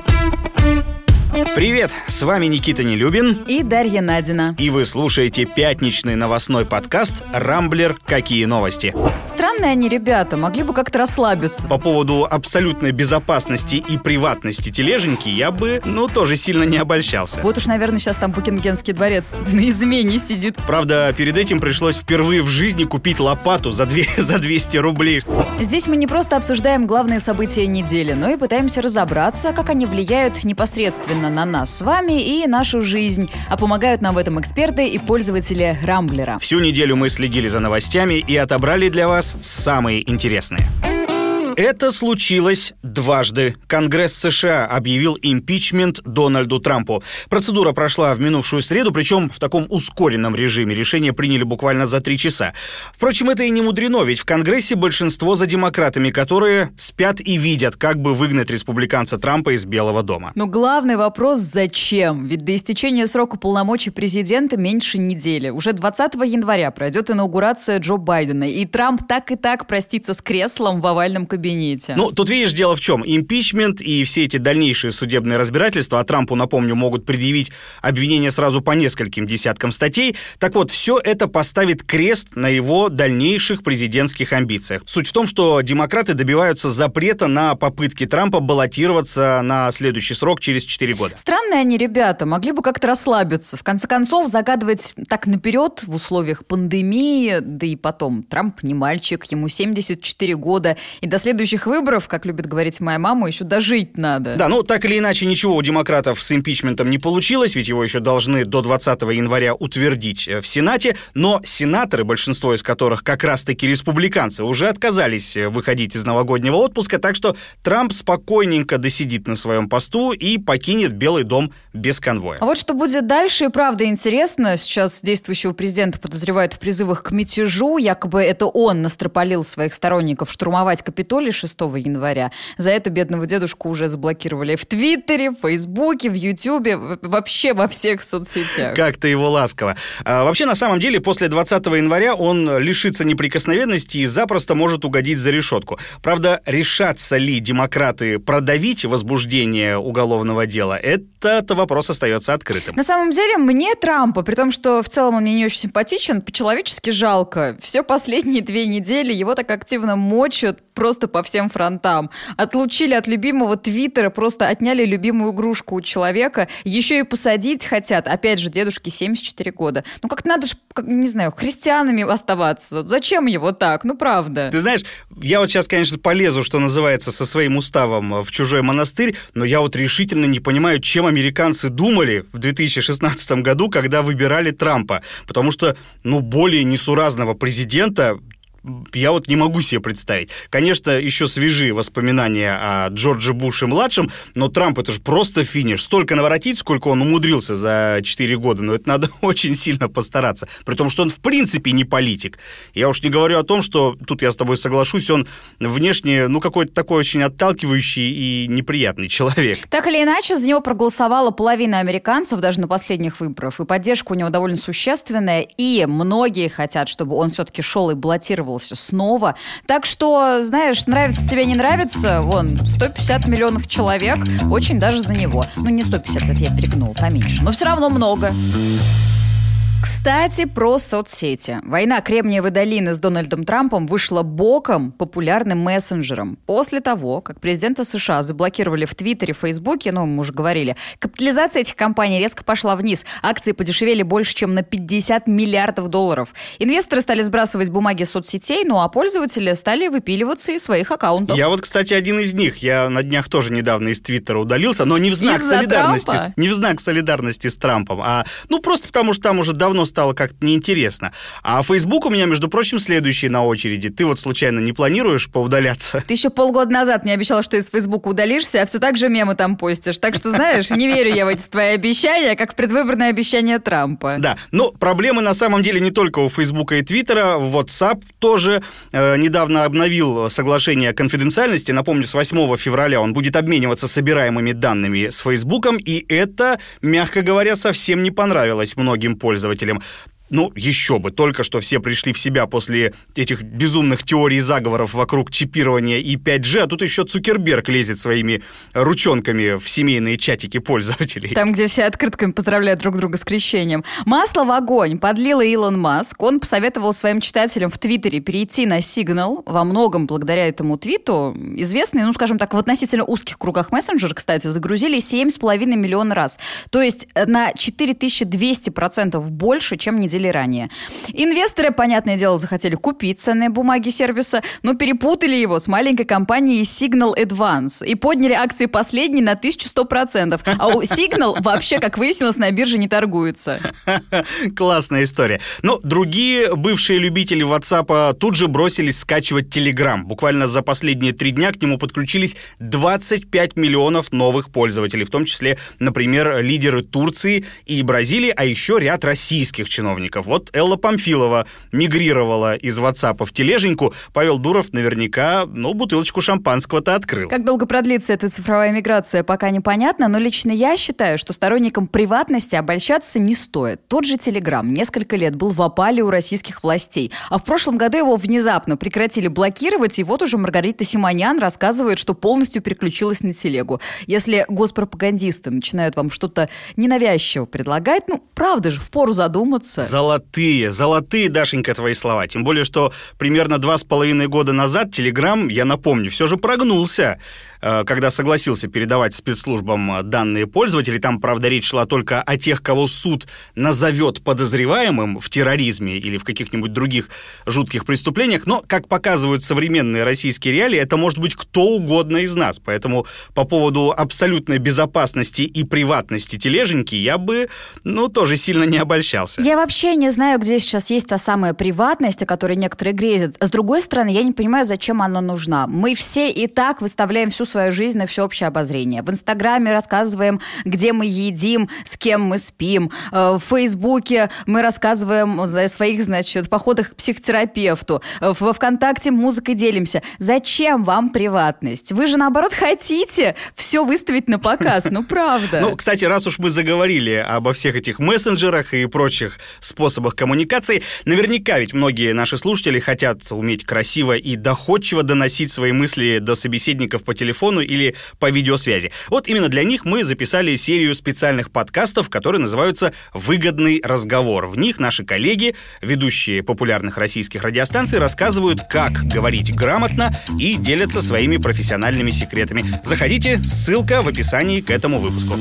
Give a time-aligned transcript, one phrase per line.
[0.00, 0.33] Thank you.
[1.52, 3.44] Привет, с вами Никита Нелюбин.
[3.46, 4.56] И Дарья Надина.
[4.58, 7.96] И вы слушаете пятничный новостной подкаст «Рамблер.
[8.04, 8.92] Какие новости?».
[9.26, 11.68] Странные они ребята, могли бы как-то расслабиться.
[11.68, 17.40] По поводу абсолютной безопасности и приватности тележеньки я бы, ну, тоже сильно не обольщался.
[17.40, 20.56] Вот уж, наверное, сейчас там Букингенский дворец на измене сидит.
[20.66, 25.22] Правда, перед этим пришлось впервые в жизни купить лопату за, 2, за 200 рублей.
[25.60, 30.42] Здесь мы не просто обсуждаем главные события недели, но и пытаемся разобраться, как они влияют
[30.42, 33.30] непосредственно непосредственно на нас с вами и нашу жизнь.
[33.48, 36.38] А помогают нам в этом эксперты и пользователи Рамблера.
[36.38, 40.93] Всю неделю мы следили за новостями и отобрали для вас самые интересные.
[41.56, 43.54] Это случилось дважды.
[43.68, 47.02] Конгресс США объявил импичмент Дональду Трампу.
[47.28, 50.74] Процедура прошла в минувшую среду, причем в таком ускоренном режиме.
[50.74, 52.54] Решение приняли буквально за три часа.
[52.92, 57.76] Впрочем, это и не мудрено, ведь в Конгрессе большинство за демократами, которые спят и видят,
[57.76, 60.32] как бы выгнать республиканца Трампа из Белого дома.
[60.34, 62.26] Но главный вопрос– зачем?
[62.26, 65.50] Ведь до истечения срока полномочий президента меньше недели.
[65.50, 70.80] Уже 20 января пройдет инаугурация Джо Байдена, и Трамп так и так простится с креслом
[70.80, 71.94] в овальном кабинете кабинете.
[71.96, 73.02] Ну, тут видишь, дело в чем.
[73.04, 78.72] Импичмент и все эти дальнейшие судебные разбирательства, а Трампу, напомню, могут предъявить обвинения сразу по
[78.72, 80.16] нескольким десяткам статей.
[80.38, 84.82] Так вот, все это поставит крест на его дальнейших президентских амбициях.
[84.86, 90.64] Суть в том, что демократы добиваются запрета на попытки Трампа баллотироваться на следующий срок через
[90.64, 91.16] 4 года.
[91.16, 93.56] Странные они ребята, могли бы как-то расслабиться.
[93.56, 99.24] В конце концов, загадывать так наперед в условиях пандемии, да и потом, Трамп не мальчик,
[99.26, 103.96] ему 74 года, и до следующего следующих выборов, как любит говорить моя мама, еще дожить
[103.96, 104.36] надо.
[104.36, 107.98] Да, ну так или иначе ничего у демократов с импичментом не получилось, ведь его еще
[107.98, 113.66] должны до 20 января утвердить э, в Сенате, но сенаторы, большинство из которых как раз-таки
[113.66, 119.68] республиканцы, уже отказались э, выходить из новогоднего отпуска, так что Трамп спокойненько досидит на своем
[119.68, 122.38] посту и покинет Белый дом без конвоя.
[122.40, 124.56] А вот что будет дальше, и правда интересно.
[124.56, 127.76] Сейчас действующего президента подозревают в призывах к мятежу.
[127.78, 132.30] Якобы это он настропалил своих сторонников штурмовать Капитолий ли 6 января.
[132.58, 138.02] За это бедного дедушку уже заблокировали в Твиттере, в Фейсбуке, в Ютубе, вообще во всех
[138.02, 138.76] соцсетях.
[138.76, 139.76] Как то его ласково.
[140.04, 145.18] А, вообще, на самом деле, после 20 января он лишится неприкосновенности и запросто может угодить
[145.18, 145.78] за решетку.
[146.02, 152.76] Правда, решатся ли демократы продавить возбуждение уголовного дела, этот вопрос остается открытым.
[152.76, 156.20] На самом деле, мне Трампа, при том, что в целом он мне не очень симпатичен,
[156.20, 157.56] по-человечески жалко.
[157.60, 162.10] Все последние две недели его так активно мочат, просто по всем фронтам.
[162.36, 166.48] Отлучили от любимого Твиттера, просто отняли любимую игрушку у человека.
[166.64, 168.08] Еще и посадить хотят.
[168.08, 169.84] Опять же, дедушке 74 года.
[170.02, 172.86] Ну, как надо же, как, не знаю, христианами оставаться.
[172.86, 173.84] Зачем его так?
[173.84, 174.50] Ну, правда.
[174.50, 174.82] Ты знаешь,
[175.20, 179.60] я вот сейчас, конечно, полезу, что называется, со своим уставом в чужой монастырь, но я
[179.60, 185.02] вот решительно не понимаю, чем американцы думали в 2016 году, когда выбирали Трампа.
[185.26, 188.18] Потому что, ну, более несуразного президента
[188.92, 190.30] я вот не могу себе представить.
[190.50, 195.82] Конечно, еще свежие воспоминания о Джордже Буше-младшем, но Трамп это же просто финиш.
[195.82, 200.48] Столько наворотить, сколько он умудрился за 4 года, но это надо очень сильно постараться.
[200.64, 202.38] При том, что он в принципе не политик.
[202.72, 205.26] Я уж не говорю о том, что, тут я с тобой соглашусь, он
[205.60, 209.58] внешне, ну, какой-то такой очень отталкивающий и неприятный человек.
[209.68, 214.14] Так или иначе, за него проголосовала половина американцев даже на последних выборах, и поддержка у
[214.14, 219.34] него довольно существенная, и многие хотят, чтобы он все-таки шел и баллотировал воспользовался снова.
[219.66, 224.16] Так что, знаешь, нравится тебе, не нравится, вон, 150 миллионов человек,
[224.50, 225.44] очень даже за него.
[225.56, 228.32] Ну, не 150, это я перегнул, поменьше, но все равно много.
[229.84, 231.60] Кстати, про соцсети.
[231.62, 236.38] Война Кремниевой долины с Дональдом Трампом вышла боком популярным мессенджером.
[236.46, 241.76] После того, как президента США заблокировали в Твиттере, Фейсбуке, ну, мы уже говорили, капитализация этих
[241.76, 243.04] компаний резко пошла вниз.
[243.22, 246.32] Акции подешевели больше, чем на 50 миллиардов долларов.
[246.58, 251.36] Инвесторы стали сбрасывать бумаги соцсетей, ну а пользователи стали выпиливаться из своих аккаунтов.
[251.36, 252.56] Я вот, кстати, один из них.
[252.58, 256.06] Я на днях тоже недавно из Твиттера удалился, но не в знак солидарности.
[256.06, 256.32] Трампа?
[256.36, 259.86] Не в знак солидарности с Трампом, а ну просто потому что там уже давно давно
[259.86, 261.12] стало как-то неинтересно.
[261.42, 263.88] А Facebook у меня, между прочим, следующий на очереди.
[263.88, 266.00] Ты вот случайно не планируешь поудаляться?
[266.06, 269.34] Ты еще полгода назад мне обещала, что из Facebook удалишься, а все так же мемы
[269.34, 269.98] там постишь.
[269.98, 274.16] Так что, знаешь, не верю я в эти твои обещания, как в предвыборное обещание Трампа.
[274.20, 277.38] Да, но проблемы на самом деле не только у Facebook и Твиттера.
[277.40, 278.62] WhatsApp тоже
[278.92, 281.72] э, недавно обновил соглашение о конфиденциальности.
[281.72, 287.56] Напомню, с 8 февраля он будет обмениваться собираемыми данными с Facebook, и это, мягко говоря,
[287.56, 289.80] совсем не понравилось многим пользователям пользователям.
[290.34, 295.30] Ну, еще бы, только что все пришли в себя после этих безумных теорий заговоров вокруг
[295.30, 298.42] чипирования и 5G, а тут еще Цукерберг лезет своими
[298.72, 301.32] ручонками в семейные чатики пользователей.
[301.34, 303.84] Там, где все открытками поздравляют друг друга с крещением.
[304.06, 306.20] Масло в огонь подлил Илон Маск.
[306.20, 309.44] Он посоветовал своим читателям в Твиттере перейти на Signal.
[309.46, 314.48] Во многом благодаря этому твиту известные, ну, скажем так, в относительно узких кругах мессенджер, кстати,
[314.48, 316.40] загрузили 7,5 миллиона раз.
[316.70, 320.68] То есть на 4200% больше, чем недели ранее.
[321.12, 327.14] Инвесторы, понятное дело, захотели купить ценные бумаги сервиса, но перепутали его с маленькой компанией Signal
[327.16, 330.40] Advance и подняли акции последней на 1100%.
[330.58, 333.60] А у Signal вообще, как выяснилось, на бирже не торгуется.
[334.56, 335.40] Классная история.
[335.62, 340.02] Но другие бывшие любители WhatsApp тут же бросились скачивать Telegram.
[340.02, 345.58] Буквально за последние три дня к нему подключились 25 миллионов новых пользователей, в том числе,
[345.78, 350.03] например, лидеры Турции и Бразилии, а еще ряд российских чиновников.
[350.14, 353.94] Вот Элла Памфилова мигрировала из WhatsApp в тележеньку.
[354.12, 357.28] Павел Дуров наверняка, ну, бутылочку шампанского-то открыл.
[357.28, 362.56] Как долго продлится эта цифровая миграция, пока непонятно, но лично я считаю, что сторонникам приватности
[362.56, 363.86] обольщаться не стоит.
[363.88, 367.98] Тот же Telegram несколько лет был в опале у российских властей, а в прошлом году
[367.98, 373.80] его внезапно прекратили блокировать, и вот уже Маргарита Симонян рассказывает, что полностью переключилась на телегу.
[374.06, 379.82] Если госпропагандисты начинают вам что-то ненавязчиво предлагать, ну, правда же, впору задуматься.
[379.94, 382.26] Золотые, золотые, Дашенька, твои слова.
[382.26, 387.20] Тем более, что примерно два с половиной года назад Телеграм, я напомню, все же прогнулся.
[387.66, 390.98] Э, когда согласился передавать спецслужбам э, данные пользователей.
[390.98, 396.24] Там, правда, речь шла только о тех, кого суд назовет подозреваемым в терроризме или в
[396.24, 397.08] каких-нибудь других
[397.46, 398.44] жутких преступлениях.
[398.44, 402.58] Но, как показывают современные российские реалии, это может быть кто угодно из нас.
[402.62, 407.48] Поэтому по поводу абсолютной безопасности и приватности тележеньки я бы,
[407.82, 409.40] ну, тоже сильно не обольщался.
[409.40, 413.36] Я вообще не знаю, где сейчас есть та самая приватность, о которой некоторые грезят.
[413.40, 415.66] С другой стороны, я не понимаю, зачем она нужна.
[415.66, 419.02] Мы все и так выставляем всю свою жизнь на всеобщее обозрение.
[419.04, 422.90] В Инстаграме рассказываем, где мы едим, с кем мы спим.
[423.12, 428.02] Э, в Фейсбуке мы рассказываем о своих, значит, походах к психотерапевту.
[428.20, 430.02] Э, во ВКонтакте музыкой делимся.
[430.18, 431.92] Зачем вам приватность?
[431.92, 434.88] Вы же, наоборот, хотите все выставить на показ.
[434.90, 435.60] Ну, правда.
[435.60, 441.60] Ну, кстати, раз уж мы заговорили обо всех этих мессенджерах и прочих способах коммуникации, наверняка
[441.60, 447.14] ведь многие наши слушатели хотят уметь красиво и доходчиво доносить свои мысли до собеседников по
[447.14, 448.90] телефону телефону или по видеосвязи.
[449.08, 454.46] Вот именно для них мы записали серию специальных подкастов, которые называются «Выгодный разговор».
[454.46, 461.36] В них наши коллеги, ведущие популярных российских радиостанций, рассказывают, как говорить грамотно и делятся своими
[461.36, 462.64] профессиональными секретами.
[462.84, 465.34] Заходите, ссылка в описании к этому выпуску.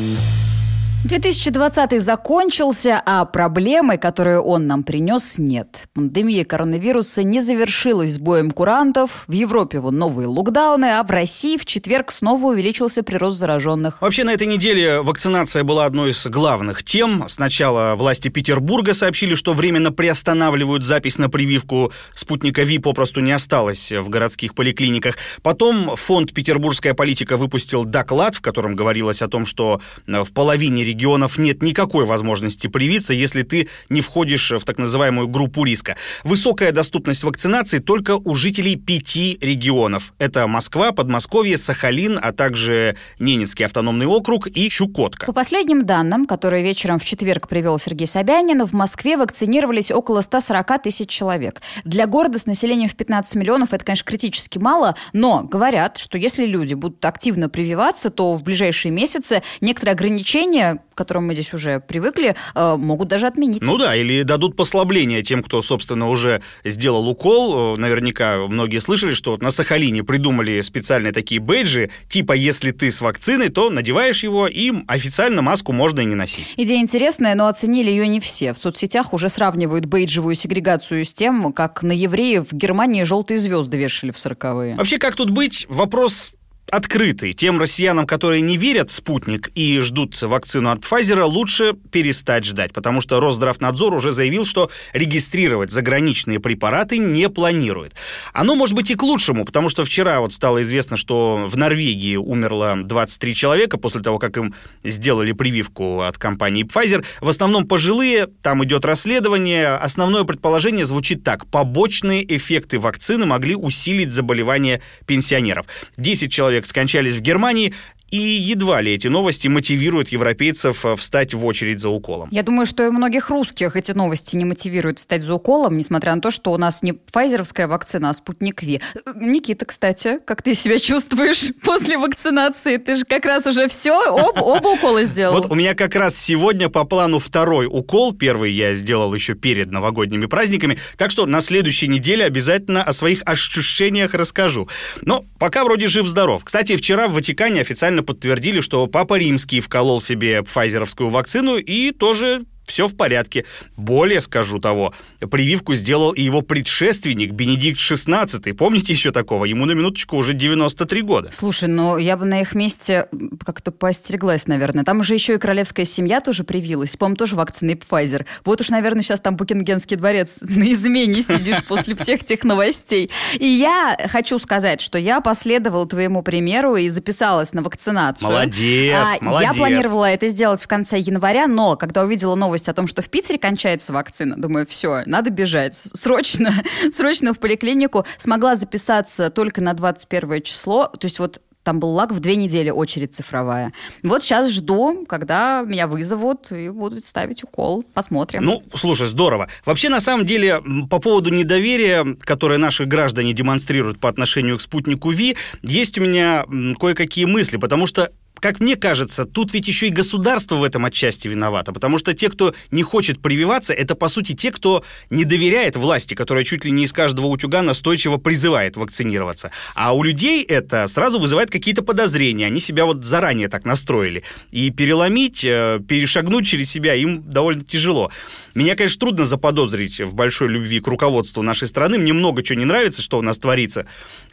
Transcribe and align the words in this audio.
2020 1.06 2.00
закончился, 2.00 3.02
а 3.06 3.26
проблемы, 3.26 3.98
которые 3.98 4.40
он 4.40 4.68
нам 4.68 4.84
принес, 4.84 5.38
нет. 5.38 5.90
Пандемия 5.94 6.46
коронавируса 6.46 7.24
не 7.24 7.42
завершилась 7.42 8.14
с 8.14 8.20
боем 8.20 8.52
курантов, 8.52 9.26
в 9.28 9.34
Европе 9.34 9.82
вон 9.82 9.98
новые 9.98 10.28
локдауны, 10.28 10.98
а 10.98 11.04
в 11.04 11.12
России 11.12 11.58
в 11.58 11.66
четверг 11.66 12.10
снова 12.10 12.46
увеличился 12.46 13.04
прирост 13.04 13.38
зараженных. 13.38 14.02
Вообще 14.02 14.24
на 14.24 14.32
этой 14.32 14.48
неделе 14.48 15.02
вакцинация 15.02 15.66
была 15.66 15.84
одной 15.86 16.12
из 16.12 16.26
главных 16.26 16.84
тем. 16.84 17.26
Сначала 17.28 17.96
власти 17.96 18.30
Петербурга 18.30 18.94
сообщили, 18.94 19.36
что 19.36 19.52
временно 19.52 19.92
приостанавливают 19.92 20.86
запись 20.86 21.18
на 21.18 21.30
прививку 21.30 21.92
спутника 22.16 22.64
ВИ 22.64 22.80
попросту 22.80 23.20
не 23.20 23.34
осталось 23.34 23.92
в 23.92 24.08
городских 24.08 24.56
поликлиниках. 24.56 25.18
Потом 25.42 25.98
фонд 25.98 26.32
«Петербургская 26.32 26.94
политика» 26.94 27.36
выпустил 27.36 27.84
доклад, 27.84 28.36
в 28.36 28.42
котором 28.42 28.78
говорилось 28.78 29.22
о 29.22 29.28
том, 29.28 29.46
что 29.46 29.82
в 30.08 30.32
половине 30.32 30.93
регионов 30.94 31.40
нет 31.40 31.64
никакой 31.64 32.06
возможности 32.06 32.68
привиться, 32.68 33.14
если 33.14 33.42
ты 33.42 33.68
не 33.90 34.02
входишь 34.02 34.52
в 34.52 34.64
так 34.64 34.78
называемую 34.78 35.28
группу 35.28 35.64
риска. 35.64 35.96
Высокая 36.24 36.72
доступность 36.72 37.24
вакцинации 37.24 37.80
только 37.80 38.16
у 38.16 38.36
жителей 38.36 38.76
пяти 38.76 39.40
регионов. 39.42 40.14
Это 40.20 40.48
Москва, 40.48 40.92
Подмосковье, 40.92 41.58
Сахалин, 41.58 42.20
а 42.22 42.32
также 42.32 42.96
Ненецкий 43.20 43.66
автономный 43.66 44.06
округ 44.06 44.48
и 44.48 44.70
Чукотка. 44.70 45.26
По 45.26 45.34
последним 45.34 45.86
данным, 45.86 46.28
которые 46.28 46.64
вечером 46.64 47.00
в 47.00 47.06
четверг 47.06 47.48
привел 47.48 47.80
Сергей 47.80 48.08
Собянин, 48.08 48.64
в 48.64 48.74
Москве 48.74 49.18
вакцинировались 49.18 49.90
около 49.92 50.22
140 50.22 50.84
тысяч 50.84 51.10
человек. 51.10 51.62
Для 51.86 52.06
города 52.06 52.38
с 52.38 52.46
населением 52.46 52.90
в 52.90 52.96
15 52.96 53.36
миллионов 53.36 53.74
это, 53.74 53.84
конечно, 53.84 54.06
критически 54.06 54.60
мало, 54.60 54.96
но 55.12 55.42
говорят, 55.44 55.98
что 55.98 56.20
если 56.20 56.46
люди 56.46 56.76
будут 56.76 57.04
активно 57.04 57.50
прививаться, 57.50 58.12
то 58.12 58.36
в 58.36 58.44
ближайшие 58.44 58.92
месяцы 58.92 59.42
некоторые 59.60 59.94
ограничения, 59.94 60.83
к 60.94 60.98
которым 60.98 61.28
мы 61.28 61.34
здесь 61.34 61.54
уже 61.54 61.80
привыкли, 61.80 62.36
э, 62.56 62.76
могут 62.76 63.08
даже 63.08 63.28
отменить. 63.28 63.62
Ну 63.64 63.78
да, 63.78 63.96
или 63.96 64.24
дадут 64.24 64.56
послабление 64.56 65.24
тем, 65.24 65.44
кто, 65.44 65.62
собственно, 65.62 66.10
уже 66.10 66.42
сделал 66.64 67.08
укол. 67.08 67.76
Э, 67.76 67.80
наверняка 67.80 68.38
многие 68.48 68.80
слышали, 68.80 69.14
что 69.14 69.32
вот 69.32 69.42
на 69.42 69.52
Сахалине 69.52 70.04
придумали 70.04 70.62
специальные 70.62 71.14
такие 71.14 71.42
бейджи, 71.42 71.90
типа 72.10 72.34
если 72.34 72.72
ты 72.72 72.92
с 72.92 73.02
вакциной, 73.02 73.50
то 73.50 73.70
надеваешь 73.70 74.24
его, 74.24 74.48
и 74.48 74.72
официально 74.88 75.42
маску 75.42 75.74
можно 75.74 76.02
и 76.02 76.06
не 76.06 76.16
носить. 76.16 76.54
Идея 76.58 76.82
интересная, 76.82 77.36
но 77.36 77.48
оценили 77.48 77.90
ее 77.90 78.08
не 78.08 78.20
все. 78.20 78.54
В 78.54 78.58
соцсетях 78.58 79.14
уже 79.14 79.30
сравнивают 79.30 79.86
бейджевую 79.86 80.36
сегрегацию 80.36 81.06
с 81.06 81.14
тем, 81.14 81.54
как 81.54 81.84
на 81.84 81.92
евреев 81.92 82.52
в 82.52 82.56
Германии 82.56 83.04
желтые 83.04 83.38
звезды 83.38 83.78
вешали 83.78 84.12
в 84.12 84.20
сороковые. 84.20 84.76
Вообще, 84.76 84.98
как 84.98 85.16
тут 85.16 85.30
быть? 85.30 85.66
Вопрос 85.70 86.34
открытый. 86.70 87.34
Тем 87.34 87.60
россиянам, 87.60 88.08
которые 88.08 88.42
не 88.42 88.58
верят 88.58 88.90
в 88.90 88.94
спутник 88.94 89.52
и 89.54 89.80
ждут 89.80 90.20
вакцину 90.22 90.72
от 90.72 90.80
Pfizer, 90.80 91.22
лучше 91.24 91.74
перестать 91.92 92.46
ждать, 92.46 92.74
потому 92.74 93.02
что 93.02 93.20
Росздравнадзор 93.20 93.94
уже 93.94 94.12
заявил, 94.12 94.46
что 94.46 94.72
регистрировать 94.94 95.70
заграничные 95.70 96.40
препараты 96.40 96.98
не 96.98 97.30
планирует. 97.30 97.94
Оно 98.34 98.56
может 98.56 98.76
быть 98.76 98.90
и 98.90 98.96
к 98.96 99.04
лучшему, 99.04 99.46
потому 99.46 99.70
что 99.70 99.86
вчера 99.86 100.20
вот 100.20 100.34
стало 100.34 100.64
известно, 100.64 100.98
что 100.98 101.46
в 101.48 101.56
Норвегии 101.56 102.16
умерло 102.16 102.76
23 102.84 103.36
человека 103.36 103.78
после 103.78 104.02
того, 104.02 104.18
как 104.18 104.38
им 104.38 104.56
сделали 104.84 105.32
прививку 105.32 106.02
от 106.02 106.18
компании 106.18 106.66
Pfizer. 106.66 107.06
В 107.22 107.30
основном 107.30 107.68
пожилые, 107.68 108.28
там 108.42 108.64
идет 108.64 108.86
расследование. 108.86 109.76
Основное 109.76 110.24
предположение 110.24 110.86
звучит 110.86 111.24
так. 111.24 111.46
Побочные 111.48 112.24
эффекты 112.36 112.80
вакцины 112.80 113.26
могли 113.26 113.56
усилить 113.56 114.12
заболевание 114.12 114.82
пенсионеров. 115.06 115.68
10 115.98 116.32
человек 116.32 116.53
скончались 116.62 117.16
в 117.16 117.22
Германии, 117.22 117.74
и 118.14 118.18
едва 118.18 118.80
ли 118.80 118.94
эти 118.94 119.08
новости 119.08 119.48
мотивируют 119.48 120.10
европейцев 120.10 120.86
э, 120.86 120.96
встать 120.96 121.34
в 121.34 121.44
очередь 121.48 121.80
за 121.80 121.90
уколом. 121.90 122.30
Я 122.32 122.44
думаю, 122.44 122.68
что 122.68 122.86
и 122.86 122.92
многих 122.92 123.32
русских 123.32 123.76
эти 123.76 123.92
новости 123.92 124.36
не 124.36 124.46
мотивируют 124.46 125.00
встать 125.00 125.24
за 125.24 125.34
уколом, 125.34 125.78
несмотря 125.78 126.14
на 126.14 126.22
то, 126.22 126.30
что 126.30 126.52
у 126.52 126.58
нас 126.60 126.84
не 126.84 126.94
файзеровская 127.12 127.68
вакцина, 127.68 128.12
а 128.12 128.14
спутник 128.14 128.62
Ви. 128.62 128.82
Никита, 129.16 129.66
кстати, 129.66 130.20
как 130.26 130.44
ты 130.44 130.54
себя 130.54 130.78
чувствуешь 130.78 131.50
после 131.64 131.98
вакцинации? 131.98 132.78
Ты 132.78 132.98
же 132.98 133.04
как 133.04 133.26
раз 133.26 133.48
уже 133.48 133.68
все, 133.68 134.00
об, 134.00 134.40
оба 134.44 134.68
укола 134.68 135.04
сделал. 135.06 135.34
Вот 135.34 135.52
у 135.52 135.56
меня 135.56 135.74
как 135.74 135.96
раз 135.96 136.16
сегодня 136.16 136.70
по 136.70 136.84
плану 136.84 137.18
второй 137.18 137.66
укол. 137.66 138.14
Первый 138.14 138.52
я 138.52 138.76
сделал 138.76 139.12
еще 139.16 139.34
перед 139.34 139.72
новогодними 139.72 140.28
праздниками. 140.28 140.78
Так 140.98 141.10
что 141.10 141.26
на 141.26 141.42
следующей 141.42 141.88
неделе 141.88 142.26
обязательно 142.26 142.84
о 142.84 142.94
своих 142.94 143.24
ощущениях 143.26 144.14
расскажу. 144.14 144.70
Но 145.02 145.26
пока 145.40 145.64
вроде 145.64 145.88
жив-здоров. 145.88 146.44
Кстати, 146.46 146.76
вчера 146.76 147.08
в 147.08 147.14
Ватикане 147.14 147.62
официально 147.62 148.03
подтвердили, 148.04 148.62
что 148.62 148.88
Папа 148.88 149.18
Римский 149.18 149.62
вколол 149.62 150.02
себе 150.02 150.44
файзеровскую 150.44 151.10
вакцину 151.10 151.58
и 151.58 151.92
тоже 151.92 152.44
все 152.66 152.88
в 152.88 152.96
порядке. 152.96 153.46
Более 153.78 154.22
скажу 154.22 154.60
того, 154.60 154.94
прививку 155.20 155.76
сделал 155.76 156.12
и 156.12 156.22
его 156.22 156.42
предшественник 156.42 157.32
Бенедикт 157.32 157.80
XVI. 157.80 158.54
Помните 158.54 158.94
еще 158.94 159.12
такого? 159.12 159.46
Ему 159.46 159.66
на 159.66 159.74
минуточку 159.74 160.18
уже 160.18 160.34
93 160.34 161.02
года. 161.02 161.30
Слушай, 161.32 161.70
ну 161.70 161.98
я 161.98 162.18
бы 162.18 162.26
на 162.26 162.42
их 162.42 162.56
месте 162.56 163.08
как-то 163.46 163.72
поостереглась, 163.72 164.48
наверное. 164.48 164.84
Там 164.84 165.00
уже 165.00 165.14
еще 165.14 165.36
и 165.36 165.38
королевская 165.38 165.86
семья 165.86 166.22
тоже 166.22 166.44
привилась. 166.44 166.96
По-моему, 166.96 167.18
тоже 167.18 167.36
вакцины 167.36 167.72
Pfizer. 167.72 168.26
Вот 168.46 168.62
уж, 168.62 168.70
наверное, 168.70 169.02
сейчас 169.02 169.20
там 169.20 169.36
Букингенский 169.36 169.98
дворец 169.98 170.38
на 170.42 170.72
измене 170.72 171.22
сидит 171.22 171.66
после 171.66 171.96
всех 171.96 172.24
тех 172.24 172.44
новостей. 172.44 173.12
И 173.40 173.46
я 173.46 173.98
хочу 174.10 174.40
сказать, 174.40 174.82
что 174.82 174.98
я 174.98 175.22
последовала 175.22 175.88
твоему 175.88 176.24
примеру 176.24 176.76
и 176.76 176.90
записалась 176.90 177.54
на 177.54 177.62
вакцинацию. 177.62 178.30
Молодец, 178.30 178.96
а, 178.96 179.24
молодец. 179.24 179.52
Я 179.52 179.54
планировала 179.54 180.06
это 180.06 180.28
сделать 180.28 180.62
в 180.62 180.68
конце 180.68 181.00
января, 181.00 181.48
но 181.48 181.76
когда 181.76 182.04
увидела 182.04 182.36
новость 182.36 182.53
новость 182.54 182.70
о 182.70 182.74
том, 182.74 182.86
что 182.86 183.02
в 183.02 183.10
Питере 183.10 183.40
кончается 183.40 183.94
вакцина. 183.94 184.36
Думаю, 184.38 184.68
все, 184.68 185.02
надо 185.08 185.32
бежать. 185.32 185.76
Срочно, 185.76 186.64
срочно 186.92 187.34
в 187.34 187.40
поликлинику. 187.40 188.06
Смогла 188.18 188.56
записаться 188.56 189.32
только 189.32 189.60
на 189.60 189.74
21 189.74 190.44
число. 190.44 190.86
То 190.86 191.06
есть 191.08 191.18
вот 191.18 191.42
там 191.64 191.80
был 191.80 191.90
лаг 191.90 192.12
в 192.12 192.20
две 192.20 192.36
недели, 192.36 192.70
очередь 192.70 193.16
цифровая. 193.16 193.74
Вот 194.04 194.22
сейчас 194.22 194.52
жду, 194.52 195.04
когда 195.08 195.64
меня 195.66 195.88
вызовут 195.88 196.52
и 196.52 196.70
будут 196.70 197.06
ставить 197.06 197.44
укол. 197.44 197.84
Посмотрим. 197.96 198.44
Ну, 198.46 198.64
слушай, 198.76 199.08
здорово. 199.08 199.48
Вообще, 199.66 199.90
на 199.90 200.02
самом 200.02 200.28
деле, 200.28 200.62
по 200.92 201.00
поводу 201.00 201.32
недоверия, 201.32 202.06
которое 202.22 202.60
наши 202.60 202.86
граждане 202.86 203.34
демонстрируют 203.34 204.00
по 204.00 204.10
отношению 204.10 204.60
к 204.60 204.62
спутнику 204.62 205.10
ВИ, 205.10 205.38
есть 205.64 205.98
у 205.98 206.02
меня 206.02 206.46
кое-какие 206.80 207.26
мысли, 207.26 207.58
потому 207.58 207.88
что 207.88 208.12
как 208.44 208.60
мне 208.60 208.76
кажется, 208.76 209.24
тут 209.24 209.54
ведь 209.54 209.70
еще 209.70 209.88
и 209.88 209.90
государство 209.90 210.56
в 210.56 210.66
этом 210.66 210.84
отчасти 210.84 211.30
виновато, 211.30 211.72
потому 211.72 211.98
что 211.98 212.14
те, 212.14 212.30
кто 212.30 212.54
не 212.72 212.84
хочет 212.84 213.22
прививаться, 213.22 213.72
это, 213.72 213.96
по 213.96 214.10
сути, 214.10 214.34
те, 214.34 214.52
кто 214.52 214.84
не 215.10 215.24
доверяет 215.24 215.78
власти, 215.78 216.14
которая 216.14 216.44
чуть 216.44 216.66
ли 216.66 216.72
не 216.72 216.84
из 216.84 216.92
каждого 216.92 217.28
утюга 217.28 217.62
настойчиво 217.62 218.18
призывает 218.18 218.76
вакцинироваться. 218.76 219.52
А 219.76 219.96
у 219.96 220.04
людей 220.04 220.44
это 220.44 220.88
сразу 220.88 221.20
вызывает 221.20 221.52
какие-то 221.52 221.84
подозрения, 221.84 222.48
они 222.48 222.60
себя 222.60 222.84
вот 222.84 223.06
заранее 223.06 223.48
так 223.48 223.64
настроили. 223.64 224.24
И 224.52 224.72
переломить, 224.72 225.46
э, 225.46 225.80
перешагнуть 225.88 226.46
через 226.46 226.70
себя 226.70 226.96
им 226.96 227.24
довольно 227.24 227.64
тяжело. 227.64 228.12
Меня, 228.56 228.76
конечно, 228.76 229.00
трудно 229.00 229.24
заподозрить 229.24 230.02
в 230.02 230.16
большой 230.16 230.50
любви 230.50 230.82
к 230.82 230.88
руководству 230.88 231.42
нашей 231.44 231.70
страны, 231.70 231.98
мне 231.98 232.12
много 232.12 232.44
чего 232.44 232.60
не 232.60 232.66
нравится, 232.66 233.02
что 233.02 233.20
у 233.20 233.22
нас 233.22 233.38
творится. 233.38 233.86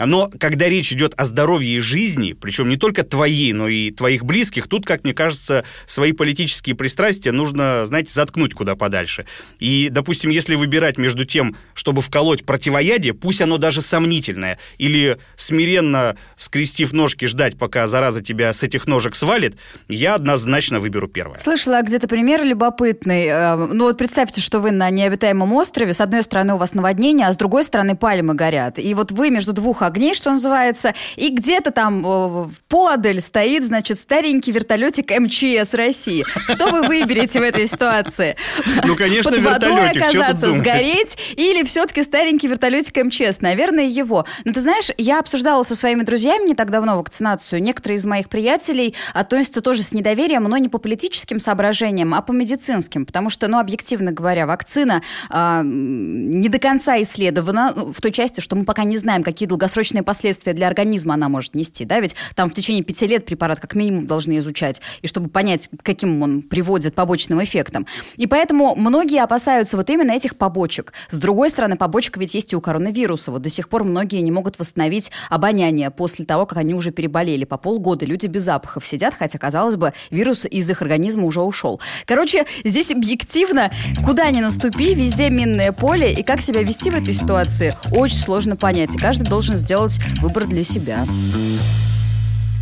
Но 0.04 0.28
когда 0.40 0.68
речь 0.68 0.92
идет 0.92 1.14
о 1.16 1.24
здоровье 1.26 1.76
и 1.76 1.80
жизни, 1.80 2.32
причем 2.32 2.68
не 2.68 2.76
только 2.76 3.04
твоей, 3.04 3.52
но 3.52 3.68
и 3.68 3.92
твоих 4.00 4.24
близких, 4.24 4.66
тут, 4.66 4.86
как 4.86 5.04
мне 5.04 5.12
кажется, 5.12 5.62
свои 5.84 6.12
политические 6.12 6.74
пристрастия 6.74 7.32
нужно, 7.32 7.84
знаете, 7.84 8.10
заткнуть 8.12 8.54
куда 8.54 8.74
подальше. 8.74 9.26
И, 9.58 9.88
допустим, 9.90 10.30
если 10.30 10.54
выбирать 10.54 10.96
между 10.96 11.26
тем, 11.26 11.54
чтобы 11.74 12.00
вколоть 12.00 12.46
противоядие, 12.46 13.12
пусть 13.12 13.42
оно 13.42 13.58
даже 13.58 13.82
сомнительное, 13.82 14.58
или 14.78 15.18
смиренно, 15.36 16.16
скрестив 16.38 16.94
ножки, 16.94 17.26
ждать, 17.26 17.58
пока 17.58 17.86
зараза 17.88 18.22
тебя 18.22 18.54
с 18.54 18.62
этих 18.62 18.86
ножек 18.86 19.14
свалит, 19.14 19.56
я 19.86 20.14
однозначно 20.14 20.80
выберу 20.80 21.06
первое. 21.06 21.38
Слышала 21.38 21.82
где-то 21.82 22.08
пример 22.08 22.42
любопытный. 22.42 23.26
Э, 23.26 23.56
ну 23.56 23.84
вот 23.84 23.98
представьте, 23.98 24.40
что 24.40 24.60
вы 24.60 24.70
на 24.70 24.88
необитаемом 24.88 25.52
острове, 25.52 25.92
с 25.92 26.00
одной 26.00 26.22
стороны 26.22 26.54
у 26.54 26.56
вас 26.56 26.72
наводнение, 26.72 27.26
а 27.26 27.32
с 27.34 27.36
другой 27.36 27.64
стороны 27.64 27.96
пальмы 27.96 28.32
горят. 28.32 28.78
И 28.78 28.94
вот 28.94 29.12
вы 29.12 29.28
между 29.28 29.52
двух 29.52 29.82
огней, 29.82 30.14
что 30.14 30.30
называется, 30.30 30.94
и 31.16 31.28
где-то 31.28 31.70
там 31.70 32.06
э, 32.06 32.48
подаль 32.68 33.20
стоит, 33.20 33.66
значит, 33.66 33.89
значит, 33.90 33.98
старенький 33.98 34.52
вертолетик 34.52 35.10
МЧС 35.10 35.74
России. 35.74 36.24
Что 36.48 36.70
вы 36.70 36.82
выберете 36.82 37.40
в 37.40 37.42
этой 37.42 37.66
ситуации? 37.66 38.36
Ну, 38.84 38.96
конечно, 38.96 39.30
Под 39.30 39.40
водой 39.40 39.90
оказаться, 39.90 40.58
сгореть 40.58 41.16
или 41.36 41.64
все-таки 41.64 42.02
старенький 42.02 42.48
вертолетик 42.48 42.96
МЧС? 42.96 43.40
Наверное, 43.40 43.86
его. 43.86 44.26
Но 44.44 44.52
ты 44.52 44.60
знаешь, 44.60 44.90
я 44.98 45.18
обсуждала 45.18 45.62
со 45.62 45.74
своими 45.74 46.02
друзьями 46.02 46.48
не 46.48 46.54
так 46.54 46.70
давно 46.70 46.98
вакцинацию. 46.98 47.62
Некоторые 47.62 47.98
из 47.98 48.04
моих 48.04 48.28
приятелей 48.28 48.94
относятся 49.12 49.60
тоже 49.60 49.82
с 49.82 49.92
недоверием, 49.92 50.44
но 50.44 50.56
не 50.56 50.68
по 50.68 50.78
политическим 50.78 51.40
соображениям, 51.40 52.14
а 52.14 52.22
по 52.22 52.32
медицинским. 52.32 53.06
Потому 53.06 53.30
что, 53.30 53.48
ну, 53.48 53.58
объективно 53.58 54.12
говоря, 54.12 54.46
вакцина 54.46 55.02
э, 55.30 55.62
не 55.64 56.48
до 56.48 56.58
конца 56.58 57.00
исследована 57.02 57.72
ну, 57.74 57.92
в 57.92 58.00
той 58.00 58.12
части, 58.12 58.40
что 58.40 58.56
мы 58.56 58.64
пока 58.64 58.84
не 58.84 58.96
знаем, 58.96 59.22
какие 59.22 59.48
долгосрочные 59.48 60.02
последствия 60.02 60.52
для 60.52 60.66
организма 60.66 61.14
она 61.14 61.28
может 61.28 61.54
нести. 61.54 61.84
Да? 61.84 62.00
Ведь 62.00 62.14
там 62.34 62.50
в 62.50 62.54
течение 62.54 62.82
пяти 62.82 63.06
лет 63.06 63.24
препарат 63.24 63.60
как 63.60 63.74
минимум 63.80 64.06
должны 64.06 64.38
изучать, 64.38 64.80
и 65.02 65.06
чтобы 65.06 65.28
понять, 65.28 65.68
каким 65.82 66.22
он 66.22 66.42
приводит 66.42 66.94
побочным 66.94 67.42
эффектам. 67.42 67.86
И 68.16 68.26
поэтому 68.26 68.74
многие 68.76 69.22
опасаются 69.22 69.76
вот 69.76 69.88
именно 69.90 70.12
этих 70.12 70.36
побочек. 70.36 70.92
С 71.10 71.18
другой 71.18 71.50
стороны, 71.50 71.76
побочка 71.76 72.20
ведь 72.20 72.34
есть 72.34 72.52
и 72.52 72.56
у 72.56 72.60
коронавируса. 72.60 73.32
Вот 73.32 73.42
до 73.42 73.48
сих 73.48 73.68
пор 73.68 73.84
многие 73.84 74.20
не 74.20 74.30
могут 74.30 74.58
восстановить 74.58 75.10
обоняние 75.30 75.90
после 75.90 76.24
того, 76.24 76.46
как 76.46 76.58
они 76.58 76.74
уже 76.74 76.90
переболели. 76.90 77.44
По 77.44 77.56
полгода 77.56 78.04
люди 78.04 78.26
без 78.26 78.42
запахов 78.42 78.86
сидят, 78.86 79.14
хотя, 79.18 79.38
казалось 79.38 79.76
бы, 79.76 79.92
вирус 80.10 80.44
из 80.44 80.68
их 80.68 80.82
организма 80.82 81.24
уже 81.24 81.40
ушел. 81.40 81.80
Короче, 82.04 82.44
здесь 82.64 82.90
объективно, 82.90 83.70
куда 84.04 84.30
ни 84.30 84.40
наступи, 84.40 84.94
везде 84.94 85.30
минное 85.30 85.72
поле, 85.72 86.12
и 86.12 86.22
как 86.22 86.40
себя 86.42 86.62
вести 86.62 86.90
в 86.90 86.94
этой 86.94 87.14
ситуации, 87.14 87.74
очень 87.92 88.18
сложно 88.18 88.56
понять. 88.56 88.94
И 88.94 88.98
каждый 88.98 89.24
должен 89.24 89.56
сделать 89.56 89.98
выбор 90.20 90.46
для 90.46 90.62
себя. 90.62 91.06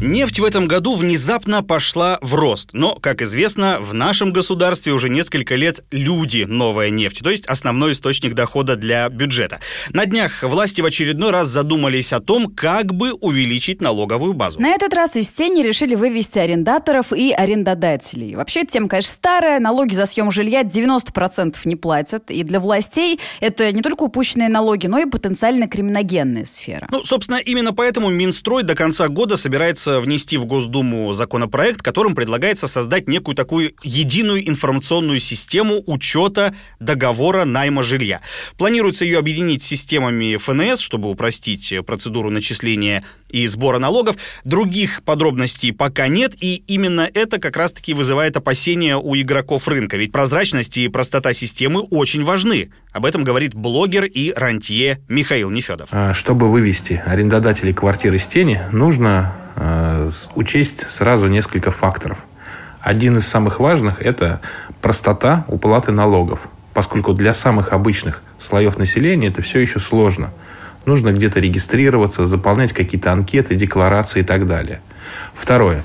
Нефть 0.01 0.39
в 0.39 0.45
этом 0.45 0.69
году 0.69 0.95
внезапно 0.95 1.65
пошла 1.65 2.21
в 2.23 2.35
рост. 2.35 2.69
Но, 2.73 2.95
как 2.95 3.21
известно, 3.21 3.79
в 3.81 3.95
нашем 3.95 4.33
государстве 4.33 4.93
уже 4.93 5.09
несколько 5.09 5.57
лет 5.57 5.85
люди 5.91 6.45
новая 6.47 6.91
нефть, 6.91 7.21
то 7.21 7.31
есть 7.31 7.45
основной 7.47 7.93
источник 7.93 8.35
дохода 8.35 8.77
для 8.77 9.09
бюджета. 9.09 9.59
На 9.91 10.07
днях 10.07 10.45
власти 10.45 10.81
в 10.81 10.85
очередной 10.85 11.33
раз 11.33 11.49
задумались 11.49 12.13
о 12.13 12.21
том, 12.21 12.47
как 12.47 12.95
бы 12.95 13.13
увеличить 13.13 13.81
налоговую 13.81 14.35
базу. 14.35 14.61
На 14.61 14.69
этот 14.69 14.95
раз 14.95 15.17
из 15.17 15.31
тени 15.31 15.65
решили 15.65 15.97
вывести 15.97 16.39
арендаторов 16.39 17.13
и 17.13 17.33
арендодателей. 17.33 18.37
Вообще, 18.37 18.65
тема, 18.65 18.89
конечно, 18.89 19.11
старая. 19.11 19.59
Налоги 19.59 19.95
за 19.95 20.07
съем 20.07 20.31
жилья 20.31 20.63
90% 20.63 21.57
не 21.65 21.75
платят. 21.75 22.31
И 22.31 22.45
для 22.45 22.61
властей 22.61 23.19
это 23.41 23.73
не 23.73 23.83
только 23.83 24.05
упущенные 24.05 24.49
налоги, 24.49 24.87
но 24.87 24.99
и 25.01 25.07
потенциально 25.07 25.67
криминогенная 25.67 26.45
сфера. 26.45 26.87
Ну, 26.93 27.03
собственно, 27.03 27.39
именно 27.39 27.73
поэтому 27.75 28.11
Минстрой 28.11 28.63
до 28.63 28.77
конца 28.77 29.09
года 29.09 29.37
собирается 29.37 29.88
собирается 29.89 30.01
внести 30.01 30.37
в 30.37 30.45
Госдуму 30.45 31.13
законопроект, 31.13 31.83
которым 31.83 32.15
предлагается 32.15 32.67
создать 32.67 33.09
некую 33.09 33.35
такую 33.35 33.73
единую 33.83 34.49
информационную 34.49 35.21
систему 35.21 35.83
учета 35.87 36.55
договора 36.81 37.45
найма 37.45 37.83
жилья. 37.83 38.21
Планируется 38.57 39.05
ее 39.05 39.19
объединить 39.19 39.63
с 39.63 39.67
системами 39.67 40.37
ФНС, 40.37 40.81
чтобы 40.81 41.11
упростить 41.11 41.75
процедуру 41.87 42.31
начисления 42.31 43.05
и 43.31 43.47
сбора 43.47 43.79
налогов. 43.79 44.17
Других 44.45 45.03
подробностей 45.03 45.73
пока 45.73 46.09
нет, 46.09 46.35
и 46.41 46.63
именно 46.67 47.09
это 47.13 47.39
как 47.39 47.57
раз-таки 47.57 47.95
вызывает 47.95 48.37
опасения 48.37 48.97
у 48.97 49.15
игроков 49.17 49.69
рынка. 49.69 49.97
Ведь 49.97 50.13
прозрачность 50.13 50.79
и 50.79 50.89
простота 50.89 51.33
системы 51.33 51.83
очень 51.83 52.25
важны. 52.25 52.71
Об 52.93 53.05
этом 53.05 53.25
говорит 53.25 53.55
блогер 53.55 54.05
и 54.05 54.33
рантье 54.35 55.01
Михаил 55.09 55.51
Нефедов. 55.51 55.89
А, 55.93 56.15
чтобы 56.15 56.51
вывести 56.51 57.03
арендодателей 57.05 57.75
квартир 57.75 58.15
из 58.15 58.25
тени, 58.25 58.63
нужно 58.73 59.35
учесть 60.35 60.89
сразу 60.89 61.29
несколько 61.29 61.71
факторов. 61.71 62.19
Один 62.81 63.19
из 63.19 63.27
самых 63.27 63.61
важных– 63.61 64.01
это 64.03 64.41
простота 64.81 65.45
уплаты 65.49 65.93
налогов, 65.93 66.49
поскольку 66.75 67.13
для 67.13 67.35
самых 67.35 67.73
обычных 67.73 68.23
слоев 68.39 68.79
населения 68.79 69.29
это 69.29 69.43
все 69.43 69.61
еще 69.61 69.79
сложно– 69.79 70.31
нужно 70.89 71.13
где-то 71.13 71.39
регистрироваться, 71.39 72.27
заполнять 72.27 72.73
какие-то 72.73 73.13
анкеты, 73.13 73.55
декларации 73.55 74.21
и 74.21 74.25
так 74.25 74.49
далее. 74.49 74.81
Второе. 75.35 75.85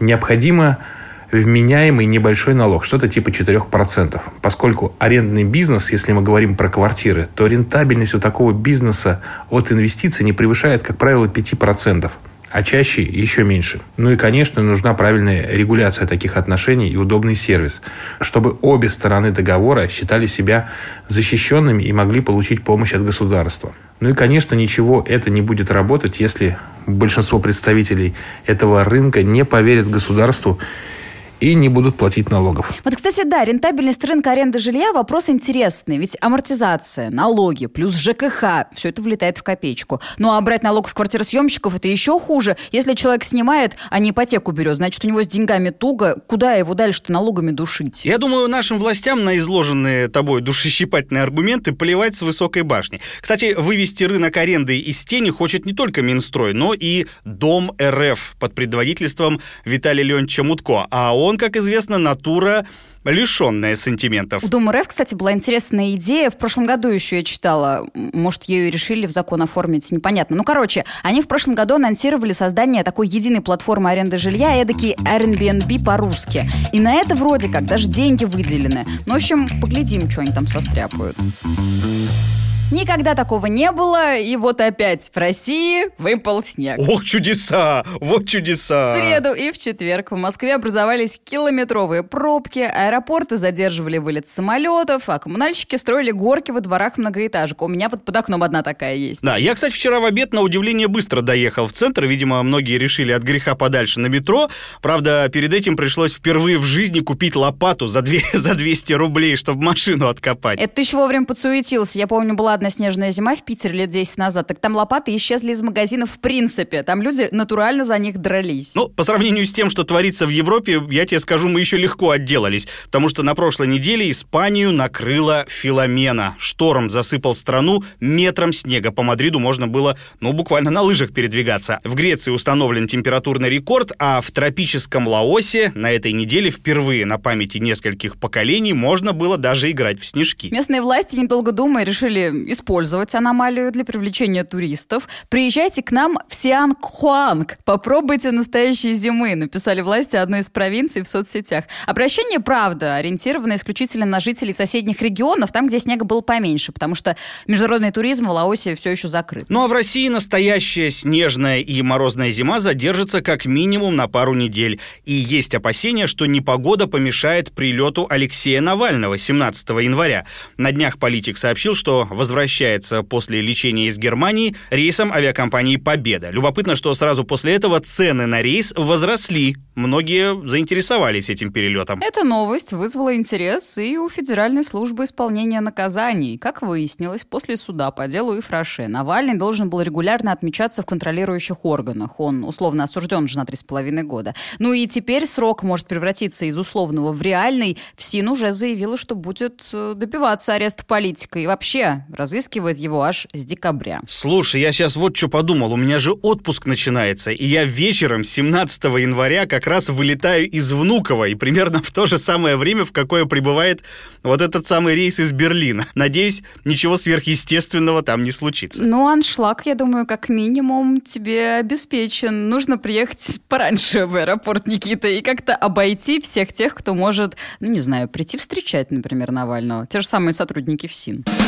Необходимо 0.00 0.78
вменяемый 1.30 2.06
небольшой 2.06 2.54
налог, 2.54 2.84
что-то 2.84 3.06
типа 3.06 3.28
4%. 3.28 4.20
Поскольку 4.40 4.94
арендный 4.98 5.44
бизнес, 5.44 5.92
если 5.92 6.12
мы 6.12 6.22
говорим 6.22 6.56
про 6.56 6.68
квартиры, 6.68 7.28
то 7.34 7.46
рентабельность 7.46 8.14
у 8.14 8.20
такого 8.20 8.52
бизнеса 8.52 9.22
от 9.50 9.70
инвестиций 9.70 10.24
не 10.24 10.32
превышает, 10.32 10.82
как 10.82 10.96
правило, 10.96 11.26
5%. 11.26 12.10
А 12.50 12.62
чаще 12.62 13.02
еще 13.02 13.44
меньше. 13.44 13.80
Ну 13.96 14.10
и, 14.10 14.16
конечно, 14.16 14.62
нужна 14.62 14.94
правильная 14.94 15.46
регуляция 15.50 16.06
таких 16.06 16.36
отношений 16.36 16.88
и 16.88 16.96
удобный 16.96 17.34
сервис, 17.34 17.80
чтобы 18.20 18.56
обе 18.62 18.88
стороны 18.88 19.30
договора 19.30 19.88
считали 19.88 20.26
себя 20.26 20.70
защищенными 21.08 21.82
и 21.82 21.92
могли 21.92 22.20
получить 22.20 22.62
помощь 22.62 22.94
от 22.94 23.04
государства. 23.04 23.72
Ну 24.00 24.10
и, 24.10 24.12
конечно, 24.12 24.54
ничего 24.54 25.04
это 25.06 25.30
не 25.30 25.42
будет 25.42 25.70
работать, 25.70 26.20
если 26.20 26.56
большинство 26.86 27.38
представителей 27.38 28.14
этого 28.46 28.84
рынка 28.84 29.22
не 29.22 29.44
поверят 29.44 29.90
государству 29.90 30.58
и 31.40 31.54
не 31.54 31.68
будут 31.68 31.96
платить 31.96 32.30
налогов. 32.30 32.72
Вот, 32.84 32.96
кстати, 32.96 33.24
да, 33.24 33.44
рентабельность 33.44 34.04
рынка 34.04 34.32
аренды 34.32 34.58
жилья 34.58 34.92
вопрос 34.92 35.28
интересный. 35.28 35.98
Ведь 35.98 36.16
амортизация, 36.20 37.10
налоги, 37.10 37.66
плюс 37.66 37.94
ЖКХ, 37.94 38.66
все 38.74 38.88
это 38.88 39.02
влетает 39.02 39.38
в 39.38 39.42
копеечку. 39.42 40.00
Ну 40.18 40.32
а 40.32 40.40
брать 40.40 40.62
налог 40.62 40.88
с 40.88 40.94
квартиросъемщиков 40.94 41.74
это 41.74 41.88
еще 41.88 42.18
хуже. 42.18 42.56
Если 42.72 42.94
человек 42.94 43.24
снимает, 43.24 43.76
а 43.90 43.98
не 43.98 44.10
ипотеку 44.10 44.52
берет, 44.52 44.76
значит, 44.76 45.04
у 45.04 45.08
него 45.08 45.22
с 45.22 45.28
деньгами 45.28 45.70
туго. 45.70 46.20
Куда 46.26 46.54
его 46.54 46.74
дальше-то 46.74 47.12
налогами 47.12 47.50
душить? 47.50 48.04
Я 48.04 48.18
думаю, 48.18 48.48
нашим 48.48 48.78
властям 48.78 49.24
на 49.24 49.38
изложенные 49.38 50.08
тобой 50.08 50.40
душещипательные 50.40 51.22
аргументы 51.22 51.72
плевать 51.72 52.16
с 52.16 52.22
высокой 52.22 52.62
башни. 52.62 53.00
Кстати, 53.20 53.54
вывести 53.56 54.04
рынок 54.04 54.36
аренды 54.36 54.78
из 54.78 55.04
тени 55.04 55.30
хочет 55.30 55.66
не 55.66 55.72
только 55.72 56.02
Минстрой, 56.02 56.54
но 56.54 56.74
и 56.74 57.06
Дом 57.24 57.72
РФ 57.80 58.36
под 58.38 58.54
предводительством 58.54 59.40
Виталия 59.64 60.04
Леонидовича 60.04 60.42
Мутко. 60.42 60.86
А 60.90 61.16
он 61.16 61.27
он, 61.28 61.36
как 61.36 61.56
известно, 61.56 61.98
натура 61.98 62.66
лишенная 63.04 63.76
сантиментов. 63.76 64.44
У 64.44 64.48
Дома 64.48 64.72
РФ, 64.72 64.88
кстати, 64.88 65.14
была 65.14 65.32
интересная 65.32 65.94
идея. 65.94 66.30
В 66.30 66.36
прошлом 66.36 66.66
году 66.66 66.88
еще 66.88 67.16
я 67.16 67.22
читала. 67.22 67.86
Может, 67.94 68.44
ее 68.44 68.68
и 68.68 68.70
решили 68.70 69.06
в 69.06 69.10
закон 69.10 69.42
оформить, 69.42 69.90
непонятно. 69.92 70.36
Ну, 70.36 70.44
короче, 70.44 70.84
они 71.02 71.22
в 71.22 71.28
прошлом 71.28 71.54
году 71.54 71.76
анонсировали 71.76 72.32
создание 72.32 72.84
такой 72.84 73.08
единой 73.08 73.40
платформы 73.40 73.90
аренды 73.90 74.18
жилья, 74.18 74.60
эдакий 74.60 74.94
Airbnb 74.94 75.84
по-русски. 75.84 76.48
И 76.72 76.80
на 76.80 76.94
это 76.94 77.14
вроде 77.14 77.48
как 77.48 77.66
даже 77.66 77.88
деньги 77.88 78.24
выделены. 78.24 78.86
Ну, 79.06 79.14
в 79.14 79.16
общем, 79.16 79.46
поглядим, 79.60 80.10
что 80.10 80.22
они 80.22 80.32
там 80.32 80.46
состряпают. 80.46 81.16
Никогда 82.70 83.14
такого 83.14 83.46
не 83.46 83.72
было, 83.72 84.14
и 84.18 84.36
вот 84.36 84.60
опять 84.60 85.10
в 85.10 85.16
России 85.16 85.86
выпал 85.96 86.42
снег. 86.42 86.78
Ох, 86.78 87.02
чудеса! 87.02 87.82
Вот 87.98 88.28
чудеса! 88.28 88.94
В 88.94 88.98
среду 88.98 89.32
и 89.32 89.52
в 89.52 89.58
четверг 89.58 90.10
в 90.10 90.16
Москве 90.16 90.54
образовались 90.54 91.18
километровые 91.24 92.02
пробки, 92.02 92.58
аэропорты 92.58 93.38
задерживали 93.38 93.96
вылет 93.96 94.28
самолетов, 94.28 95.04
а 95.06 95.18
коммунальщики 95.18 95.76
строили 95.76 96.10
горки 96.10 96.50
во 96.50 96.60
дворах 96.60 96.98
многоэтажек. 96.98 97.62
У 97.62 97.68
меня 97.68 97.88
вот 97.88 98.04
под 98.04 98.14
окном 98.14 98.42
одна 98.42 98.62
такая 98.62 98.96
есть. 98.96 99.22
Да, 99.22 99.38
я, 99.38 99.54
кстати, 99.54 99.72
вчера 99.72 99.98
в 99.98 100.04
обед 100.04 100.34
на 100.34 100.42
удивление 100.42 100.88
быстро 100.88 101.22
доехал 101.22 101.68
в 101.68 101.72
центр. 101.72 102.04
Видимо, 102.04 102.42
многие 102.42 102.76
решили 102.76 103.12
от 103.12 103.22
греха 103.22 103.54
подальше 103.54 103.98
на 103.98 104.08
метро. 104.08 104.50
Правда, 104.82 105.30
перед 105.32 105.54
этим 105.54 105.74
пришлось 105.74 106.12
впервые 106.12 106.58
в 106.58 106.64
жизни 106.64 107.00
купить 107.00 107.34
лопату 107.34 107.86
за, 107.86 108.02
2, 108.02 108.14
за 108.34 108.54
200 108.54 108.92
рублей, 108.92 109.36
чтобы 109.36 109.64
машину 109.64 110.08
откопать. 110.08 110.60
Это 110.60 110.74
ты 110.74 110.82
еще 110.82 110.98
вовремя 110.98 111.24
подсуетился. 111.24 111.98
Я 111.98 112.06
помню, 112.06 112.34
была 112.34 112.57
одна 112.58 112.70
снежная 112.70 113.10
зима 113.10 113.36
в 113.36 113.44
Питере 113.44 113.78
лет 113.78 113.88
10 113.90 114.18
назад, 114.18 114.48
так 114.48 114.58
там 114.58 114.74
лопаты 114.74 115.14
исчезли 115.14 115.52
из 115.52 115.62
магазинов 115.62 116.10
в 116.10 116.18
принципе. 116.18 116.82
Там 116.82 117.02
люди 117.02 117.28
натурально 117.30 117.84
за 117.84 117.96
них 117.98 118.18
дрались. 118.18 118.72
Ну, 118.74 118.88
по 118.88 119.04
сравнению 119.04 119.46
с 119.46 119.52
тем, 119.52 119.70
что 119.70 119.84
творится 119.84 120.26
в 120.26 120.30
Европе, 120.30 120.82
я 120.90 121.06
тебе 121.06 121.20
скажу, 121.20 121.48
мы 121.48 121.60
еще 121.60 121.76
легко 121.76 122.10
отделались. 122.10 122.66
Потому 122.86 123.08
что 123.08 123.22
на 123.22 123.36
прошлой 123.36 123.68
неделе 123.68 124.10
Испанию 124.10 124.72
накрыла 124.72 125.46
Филомена. 125.48 126.34
Шторм 126.38 126.90
засыпал 126.90 127.36
страну 127.36 127.84
метром 128.00 128.52
снега. 128.52 128.90
По 128.90 129.04
Мадриду 129.04 129.38
можно 129.38 129.68
было, 129.68 129.96
ну, 130.20 130.32
буквально 130.32 130.70
на 130.70 130.82
лыжах 130.82 131.14
передвигаться. 131.14 131.78
В 131.84 131.94
Греции 131.94 132.32
установлен 132.32 132.88
температурный 132.88 133.50
рекорд, 133.50 133.92
а 134.00 134.20
в 134.20 134.30
тропическом 134.32 135.06
Лаосе 135.06 135.70
на 135.76 135.92
этой 135.92 136.12
неделе 136.12 136.50
впервые 136.50 137.06
на 137.06 137.18
памяти 137.18 137.58
нескольких 137.58 138.18
поколений 138.18 138.72
можно 138.72 139.12
было 139.12 139.36
даже 139.36 139.70
играть 139.70 140.00
в 140.00 140.06
снежки. 140.06 140.48
Местные 140.50 140.82
власти, 140.82 141.16
недолго 141.16 141.52
думая, 141.52 141.84
решили 141.84 142.47
использовать 142.50 143.14
аномалию 143.14 143.70
для 143.70 143.84
привлечения 143.84 144.44
туристов. 144.44 145.08
Приезжайте 145.28 145.82
к 145.82 145.92
нам 145.92 146.18
в 146.28 146.34
Сианг-Хуанг. 146.34 147.58
Попробуйте 147.64 148.30
настоящие 148.30 148.94
зимы, 148.94 149.34
написали 149.34 149.80
власти 149.80 150.16
одной 150.16 150.40
из 150.40 150.50
провинций 150.50 151.02
в 151.02 151.08
соцсетях. 151.08 151.64
Обращение, 151.86 152.40
правда, 152.40 152.96
ориентировано 152.96 153.54
исключительно 153.56 154.06
на 154.06 154.20
жителей 154.20 154.52
соседних 154.52 155.02
регионов, 155.02 155.52
там, 155.52 155.68
где 155.68 155.78
снега 155.78 156.04
было 156.04 156.20
поменьше, 156.20 156.72
потому 156.72 156.94
что 156.94 157.16
международный 157.46 157.92
туризм 157.92 158.26
в 158.26 158.30
Лаосе 158.30 158.74
все 158.74 158.90
еще 158.90 159.08
закрыт. 159.08 159.46
Ну 159.48 159.64
а 159.64 159.68
в 159.68 159.72
России 159.72 160.08
настоящая 160.08 160.90
снежная 160.90 161.60
и 161.60 161.82
морозная 161.82 162.32
зима 162.32 162.60
задержится 162.60 163.20
как 163.20 163.44
минимум 163.44 163.96
на 163.96 164.08
пару 164.08 164.34
недель. 164.34 164.80
И 165.04 165.12
есть 165.12 165.54
опасения, 165.54 166.06
что 166.06 166.26
непогода 166.26 166.86
помешает 166.86 167.52
прилету 167.52 168.06
Алексея 168.08 168.60
Навального 168.60 169.18
17 169.18 169.68
января. 169.68 170.24
На 170.56 170.72
днях 170.72 170.98
политик 170.98 171.36
сообщил, 171.36 171.74
что 171.74 172.06
возвращается 172.10 172.37
возвращается 172.38 173.02
после 173.02 173.40
лечения 173.40 173.88
из 173.88 173.98
Германии 173.98 174.54
рейсом 174.70 175.12
авиакомпании 175.12 175.76
«Победа». 175.76 176.30
Любопытно, 176.30 176.76
что 176.76 176.94
сразу 176.94 177.24
после 177.24 177.54
этого 177.54 177.80
цены 177.80 178.26
на 178.26 178.42
рейс 178.42 178.72
возросли. 178.76 179.56
Многие 179.74 180.46
заинтересовались 180.48 181.30
этим 181.30 181.52
перелетом. 181.52 182.00
Эта 182.00 182.24
новость 182.24 182.72
вызвала 182.72 183.14
интерес 183.14 183.78
и 183.78 183.96
у 183.96 184.08
Федеральной 184.08 184.64
службы 184.64 185.04
исполнения 185.04 185.60
наказаний. 185.60 186.36
Как 186.38 186.62
выяснилось, 186.62 187.24
после 187.24 187.56
суда 187.56 187.90
по 187.90 188.08
делу 188.08 188.38
Ифраше 188.38 188.88
Навальный 188.88 189.36
должен 189.36 189.70
был 189.70 189.80
регулярно 189.80 190.32
отмечаться 190.32 190.82
в 190.82 190.86
контролирующих 190.86 191.64
органах. 191.64 192.18
Он 192.18 192.44
условно 192.44 192.84
осужден 192.84 193.24
уже 193.24 193.38
на 193.38 193.44
3,5 193.44 194.02
года. 194.02 194.34
Ну 194.58 194.72
и 194.72 194.86
теперь 194.86 195.26
срок 195.26 195.62
может 195.62 195.86
превратиться 195.86 196.44
из 196.46 196.58
условного 196.58 197.12
в 197.12 197.22
реальный. 197.22 197.78
ФСИН 197.96 198.28
уже 198.28 198.52
заявила, 198.52 198.96
что 198.96 199.14
будет 199.14 199.64
э, 199.72 199.94
добиваться 199.96 200.54
ареста 200.54 200.84
политика. 200.84 201.38
И 201.38 201.46
вообще, 201.46 202.04
разыскивает 202.28 202.76
его 202.76 203.02
аж 203.02 203.26
с 203.32 203.42
декабря. 203.44 204.02
Слушай, 204.06 204.60
я 204.60 204.72
сейчас 204.72 204.96
вот 204.96 205.16
что 205.16 205.28
подумал. 205.28 205.72
У 205.72 205.76
меня 205.76 205.98
же 205.98 206.12
отпуск 206.12 206.66
начинается, 206.66 207.30
и 207.30 207.44
я 207.46 207.64
вечером 207.64 208.22
17 208.22 208.84
января 208.84 209.46
как 209.46 209.66
раз 209.66 209.88
вылетаю 209.88 210.48
из 210.48 210.70
Внуково, 210.72 211.24
и 211.28 211.34
примерно 211.34 211.82
в 211.82 211.90
то 211.90 212.06
же 212.06 212.18
самое 212.18 212.56
время, 212.56 212.84
в 212.84 212.92
какое 212.92 213.24
прибывает 213.24 213.82
вот 214.22 214.42
этот 214.42 214.66
самый 214.66 214.94
рейс 214.94 215.18
из 215.18 215.32
Берлина. 215.32 215.86
Надеюсь, 215.94 216.42
ничего 216.66 216.98
сверхъестественного 216.98 218.02
там 218.02 218.24
не 218.24 218.32
случится. 218.32 218.82
Ну, 218.82 219.08
аншлаг, 219.08 219.64
я 219.64 219.74
думаю, 219.74 220.06
как 220.06 220.28
минимум 220.28 221.00
тебе 221.00 221.54
обеспечен. 221.54 222.50
Нужно 222.50 222.76
приехать 222.76 223.40
пораньше 223.48 224.04
в 224.04 224.16
аэропорт 224.16 224.66
Никита 224.66 225.08
и 225.08 225.22
как-то 225.22 225.54
обойти 225.54 226.20
всех 226.20 226.52
тех, 226.52 226.74
кто 226.74 226.94
может, 226.94 227.36
ну, 227.60 227.68
не 227.68 227.80
знаю, 227.80 228.06
прийти 228.08 228.36
встречать, 228.36 228.90
например, 228.90 229.30
Навального. 229.30 229.86
Те 229.86 230.00
же 230.00 230.06
самые 230.06 230.34
сотрудники 230.34 230.86
ФСИН. 230.86 231.24
Ну 231.24 231.47